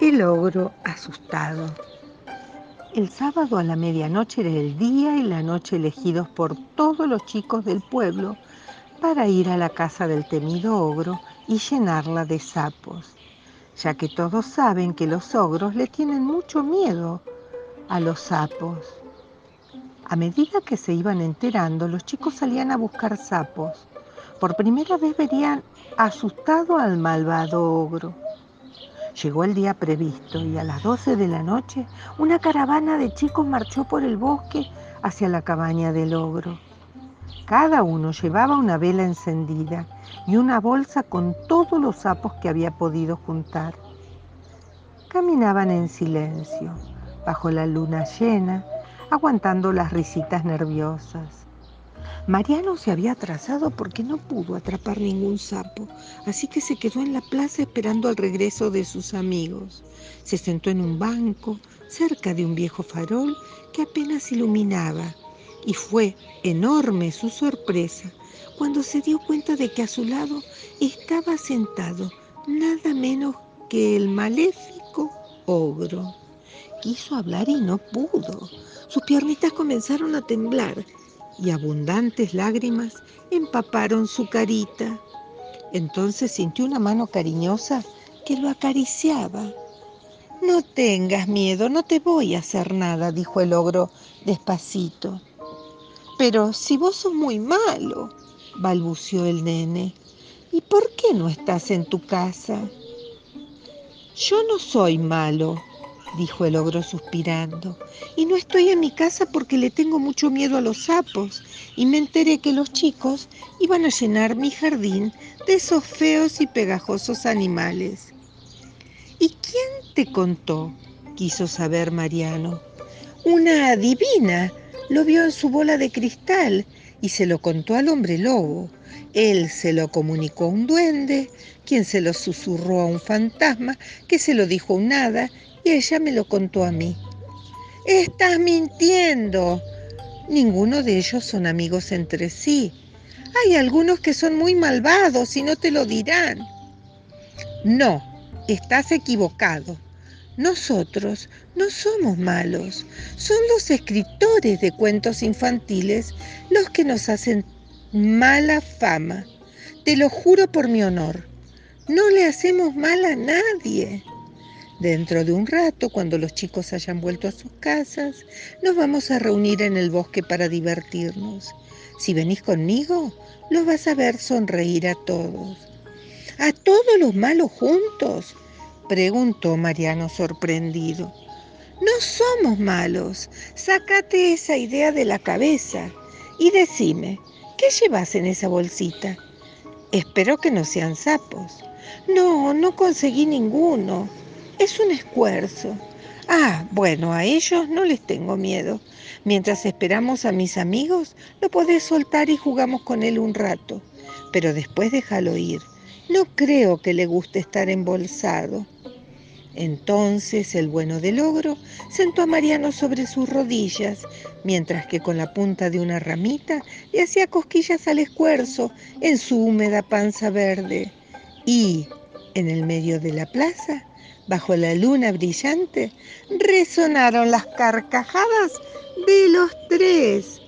El 0.00 0.22
ogro 0.22 0.72
asustado. 0.84 1.66
El 2.94 3.10
sábado 3.10 3.58
a 3.58 3.62
la 3.62 3.76
medianoche 3.76 4.42
era 4.42 4.50
el 4.50 4.78
día 4.78 5.16
y 5.16 5.22
la 5.22 5.42
noche 5.42 5.76
elegidos 5.76 6.28
por 6.28 6.56
todos 6.76 7.08
los 7.08 7.26
chicos 7.26 7.64
del 7.64 7.82
pueblo 7.82 8.36
para 9.00 9.26
ir 9.26 9.48
a 9.48 9.56
la 9.56 9.68
casa 9.68 10.06
del 10.06 10.26
temido 10.28 10.78
ogro 10.78 11.20
y 11.48 11.58
llenarla 11.58 12.24
de 12.24 12.38
sapos, 12.38 13.16
ya 13.76 13.94
que 13.94 14.08
todos 14.08 14.46
saben 14.46 14.94
que 14.94 15.06
los 15.06 15.34
ogros 15.34 15.74
le 15.74 15.86
tienen 15.86 16.22
mucho 16.22 16.62
miedo 16.62 17.20
a 17.88 17.98
los 17.98 18.20
sapos. 18.20 18.78
A 20.04 20.14
medida 20.14 20.60
que 20.60 20.76
se 20.76 20.94
iban 20.94 21.20
enterando, 21.20 21.88
los 21.88 22.04
chicos 22.04 22.34
salían 22.34 22.70
a 22.70 22.76
buscar 22.76 23.16
sapos 23.16 23.86
por 24.40 24.54
primera 24.54 24.98
vez 24.98 25.16
verían 25.16 25.62
asustado 25.96 26.76
al 26.76 26.98
malvado 26.98 27.64
ogro. 27.64 28.12
Llegó 29.22 29.44
el 29.44 29.54
día 29.54 29.72
previsto 29.72 30.38
y 30.40 30.58
a 30.58 30.64
las 30.64 30.82
12 30.82 31.16
de 31.16 31.26
la 31.26 31.42
noche 31.42 31.86
una 32.18 32.38
caravana 32.38 32.98
de 32.98 33.14
chicos 33.14 33.46
marchó 33.46 33.84
por 33.84 34.04
el 34.04 34.18
bosque 34.18 34.66
hacia 35.02 35.30
la 35.30 35.40
cabaña 35.40 35.92
del 35.92 36.14
ogro. 36.14 36.58
Cada 37.46 37.82
uno 37.82 38.10
llevaba 38.10 38.58
una 38.58 38.76
vela 38.76 39.04
encendida 39.04 39.86
y 40.26 40.36
una 40.36 40.60
bolsa 40.60 41.02
con 41.02 41.34
todos 41.48 41.80
los 41.80 41.96
sapos 41.96 42.34
que 42.42 42.50
había 42.50 42.72
podido 42.72 43.16
juntar. 43.16 43.74
Caminaban 45.08 45.70
en 45.70 45.88
silencio, 45.88 46.72
bajo 47.24 47.50
la 47.50 47.64
luna 47.64 48.04
llena, 48.04 48.66
aguantando 49.10 49.72
las 49.72 49.94
risitas 49.94 50.44
nerviosas. 50.44 51.46
Mariano 52.28 52.76
se 52.76 52.90
había 52.90 53.12
atrasado 53.12 53.70
porque 53.70 54.02
no 54.02 54.16
pudo 54.16 54.56
atrapar 54.56 55.00
ningún 55.00 55.38
sapo, 55.38 55.86
así 56.26 56.48
que 56.48 56.60
se 56.60 56.76
quedó 56.76 57.00
en 57.00 57.12
la 57.12 57.20
plaza 57.20 57.62
esperando 57.62 58.10
el 58.10 58.16
regreso 58.16 58.68
de 58.68 58.84
sus 58.84 59.14
amigos. 59.14 59.84
Se 60.24 60.36
sentó 60.36 60.70
en 60.70 60.80
un 60.80 60.98
banco 60.98 61.60
cerca 61.88 62.34
de 62.34 62.44
un 62.44 62.56
viejo 62.56 62.82
farol 62.82 63.36
que 63.72 63.82
apenas 63.82 64.32
iluminaba 64.32 65.14
y 65.64 65.74
fue 65.74 66.16
enorme 66.42 67.12
su 67.12 67.28
sorpresa 67.28 68.10
cuando 68.58 68.82
se 68.82 69.02
dio 69.02 69.20
cuenta 69.20 69.54
de 69.54 69.72
que 69.72 69.82
a 69.82 69.86
su 69.86 70.04
lado 70.04 70.42
estaba 70.80 71.38
sentado 71.38 72.10
nada 72.48 72.92
menos 72.92 73.36
que 73.70 73.94
el 73.96 74.08
maléfico 74.08 75.12
ogro. 75.44 76.12
Quiso 76.82 77.14
hablar 77.14 77.48
y 77.48 77.60
no 77.60 77.78
pudo. 77.78 78.50
Sus 78.88 79.02
piernitas 79.04 79.52
comenzaron 79.52 80.16
a 80.16 80.22
temblar 80.22 80.84
y 81.38 81.50
abundantes 81.50 82.34
lágrimas 82.34 82.94
empaparon 83.30 84.06
su 84.06 84.28
carita. 84.28 85.00
Entonces 85.72 86.32
sintió 86.32 86.64
una 86.64 86.78
mano 86.78 87.06
cariñosa 87.06 87.84
que 88.24 88.36
lo 88.36 88.48
acariciaba. 88.48 89.52
No 90.42 90.62
tengas 90.62 91.28
miedo, 91.28 91.68
no 91.68 91.82
te 91.82 92.00
voy 92.00 92.34
a 92.34 92.40
hacer 92.40 92.72
nada, 92.74 93.12
dijo 93.12 93.40
el 93.40 93.52
ogro 93.52 93.90
despacito. 94.24 95.20
Pero 96.18 96.52
si 96.52 96.76
vos 96.76 96.96
sos 96.96 97.12
muy 97.14 97.38
malo, 97.38 98.10
balbució 98.56 99.26
el 99.26 99.44
nene, 99.44 99.94
¿y 100.52 100.60
por 100.62 100.90
qué 100.92 101.12
no 101.14 101.28
estás 101.28 101.70
en 101.70 101.84
tu 101.84 102.04
casa? 102.06 102.68
Yo 104.16 104.42
no 104.44 104.58
soy 104.58 104.96
malo, 104.96 105.60
dijo 106.18 106.44
el 106.44 106.56
ogro 106.56 106.82
suspirando, 106.82 107.76
y 108.16 108.26
no 108.26 108.36
estoy 108.36 108.70
en 108.70 108.80
mi 108.80 108.90
casa 108.90 109.26
porque 109.26 109.58
le 109.58 109.70
tengo 109.70 109.98
mucho 109.98 110.30
miedo 110.30 110.56
a 110.56 110.60
los 110.60 110.84
sapos, 110.84 111.42
y 111.76 111.86
me 111.86 111.98
enteré 111.98 112.38
que 112.38 112.52
los 112.52 112.72
chicos 112.72 113.28
iban 113.60 113.84
a 113.84 113.90
llenar 113.90 114.36
mi 114.36 114.50
jardín 114.50 115.12
de 115.46 115.54
esos 115.54 115.84
feos 115.84 116.40
y 116.40 116.46
pegajosos 116.46 117.26
animales. 117.26 118.14
¿Y 119.18 119.28
quién 119.28 119.94
te 119.94 120.10
contó? 120.12 120.72
quiso 121.16 121.46
saber 121.46 121.90
Mariano. 121.90 122.60
Una 123.24 123.70
adivina 123.70 124.52
lo 124.88 125.04
vio 125.04 125.24
en 125.24 125.32
su 125.32 125.48
bola 125.50 125.78
de 125.78 125.90
cristal 125.90 126.64
y 127.00 127.08
se 127.08 127.26
lo 127.26 127.40
contó 127.40 127.74
al 127.74 127.88
hombre 127.88 128.18
lobo. 128.18 128.70
Él 129.14 129.50
se 129.50 129.72
lo 129.72 129.88
comunicó 129.88 130.44
a 130.44 130.48
un 130.48 130.66
duende, 130.66 131.30
quien 131.64 131.84
se 131.84 132.00
lo 132.00 132.12
susurró 132.12 132.80
a 132.80 132.86
un 132.86 133.00
fantasma, 133.00 133.78
que 134.08 134.18
se 134.18 134.34
lo 134.34 134.46
dijo 134.46 134.74
a 134.74 134.76
un 134.76 134.92
hada 134.92 135.30
y 135.64 135.70
ella 135.70 135.98
me 135.98 136.12
lo 136.12 136.28
contó 136.28 136.64
a 136.64 136.72
mí. 136.72 136.96
Estás 137.86 138.38
mintiendo. 138.38 139.62
Ninguno 140.28 140.82
de 140.82 140.98
ellos 140.98 141.24
son 141.24 141.46
amigos 141.46 141.92
entre 141.92 142.30
sí. 142.30 142.72
Hay 143.44 143.54
algunos 143.54 144.00
que 144.00 144.14
son 144.14 144.36
muy 144.36 144.54
malvados 144.54 145.36
y 145.36 145.42
no 145.42 145.56
te 145.56 145.70
lo 145.70 145.84
dirán. 145.84 146.40
No, 147.64 148.02
estás 148.48 148.92
equivocado. 148.92 149.76
Nosotros 150.36 151.30
no 151.54 151.70
somos 151.70 152.18
malos, 152.18 152.84
son 153.16 153.38
los 153.54 153.70
escritores 153.70 154.60
de 154.60 154.70
cuentos 154.72 155.22
infantiles 155.22 156.14
los 156.50 156.68
que 156.70 156.84
nos 156.84 157.08
hacen 157.08 157.44
mala 157.92 158.60
fama. 158.60 159.24
Te 159.84 159.96
lo 159.96 160.10
juro 160.10 160.50
por 160.50 160.68
mi 160.68 160.82
honor. 160.82 161.26
No 161.88 162.10
le 162.10 162.26
hacemos 162.26 162.74
mal 162.74 163.04
a 163.04 163.16
nadie. 163.16 164.02
Dentro 164.80 165.24
de 165.24 165.32
un 165.32 165.46
rato, 165.46 165.88
cuando 165.88 166.18
los 166.18 166.34
chicos 166.34 166.74
hayan 166.74 167.00
vuelto 167.00 167.28
a 167.28 167.32
sus 167.32 167.50
casas, 167.60 168.16
nos 168.62 168.76
vamos 168.76 169.10
a 169.10 169.18
reunir 169.18 169.62
en 169.62 169.78
el 169.78 169.90
bosque 169.90 170.22
para 170.22 170.50
divertirnos. 170.50 171.54
Si 171.98 172.12
venís 172.12 172.42
conmigo, 172.42 173.14
los 173.50 173.64
vas 173.64 173.86
a 173.86 173.94
ver 173.94 174.18
sonreír 174.18 174.86
a 174.86 174.94
todos. 175.06 175.56
¿A 176.38 176.52
todos 176.52 176.98
los 177.00 177.14
malos 177.14 177.50
juntos? 177.52 178.34
Preguntó 178.88 179.56
Mariano 179.56 180.08
sorprendido. 180.08 181.12
No 181.80 182.00
somos 182.00 182.58
malos. 182.58 183.28
Sácate 183.54 184.32
esa 184.32 184.56
idea 184.56 184.92
de 184.92 185.04
la 185.04 185.18
cabeza 185.18 185.90
y 186.38 186.50
decime, 186.50 187.18
¿qué 187.58 187.66
llevas 187.80 188.14
en 188.14 188.26
esa 188.26 188.48
bolsita? 188.48 189.16
Espero 189.92 190.38
que 190.38 190.50
no 190.50 190.64
sean 190.64 190.96
sapos. 190.96 191.62
No, 192.08 192.54
no 192.54 192.74
conseguí 192.74 193.26
ninguno. 193.26 194.08
Es 194.58 194.80
un 194.80 194.90
esfuerzo. 194.90 195.76
Ah, 196.28 196.66
bueno, 196.72 197.12
a 197.12 197.24
ellos 197.24 197.68
no 197.68 197.84
les 197.84 198.00
tengo 198.00 198.36
miedo. 198.36 198.80
Mientras 199.24 199.66
esperamos 199.66 200.24
a 200.24 200.32
mis 200.32 200.56
amigos, 200.56 201.14
lo 201.40 201.50
podés 201.50 201.84
soltar 201.84 202.30
y 202.30 202.36
jugamos 202.36 202.82
con 202.82 203.02
él 203.02 203.18
un 203.18 203.34
rato. 203.34 203.80
Pero 204.32 204.54
después 204.54 204.92
déjalo 204.92 205.36
ir. 205.36 205.60
No 206.08 206.24
creo 206.36 206.78
que 206.78 206.94
le 206.94 207.06
guste 207.06 207.38
estar 207.38 207.68
embolsado. 207.68 208.66
Entonces 209.56 210.54
el 210.54 210.68
bueno 210.68 211.00
del 211.00 211.20
ogro 211.20 211.56
sentó 211.90 212.22
a 212.22 212.26
Mariano 212.26 212.72
sobre 212.72 213.06
sus 213.06 213.28
rodillas, 213.28 214.02
mientras 214.44 214.86
que 214.86 215.00
con 215.00 215.16
la 215.16 215.32
punta 215.32 215.70
de 215.70 215.80
una 215.80 215.98
ramita 215.98 216.62
le 216.92 217.02
hacía 217.02 217.26
cosquillas 217.26 217.88
al 217.88 217.98
escuerzo 217.98 218.70
en 219.00 219.18
su 219.18 219.38
húmeda 219.38 219.82
panza 219.82 220.30
verde. 220.30 220.92
Y, 221.46 221.88
en 222.34 222.48
el 222.48 222.64
medio 222.64 223.00
de 223.00 223.12
la 223.12 223.26
plaza, 223.26 223.84
Bajo 224.28 224.56
la 224.56 224.74
luna 224.74 225.12
brillante 225.12 225.92
resonaron 226.40 227.30
las 227.30 227.46
carcajadas 227.46 228.52
de 229.06 229.28
los 229.28 229.50
tres 229.68 230.40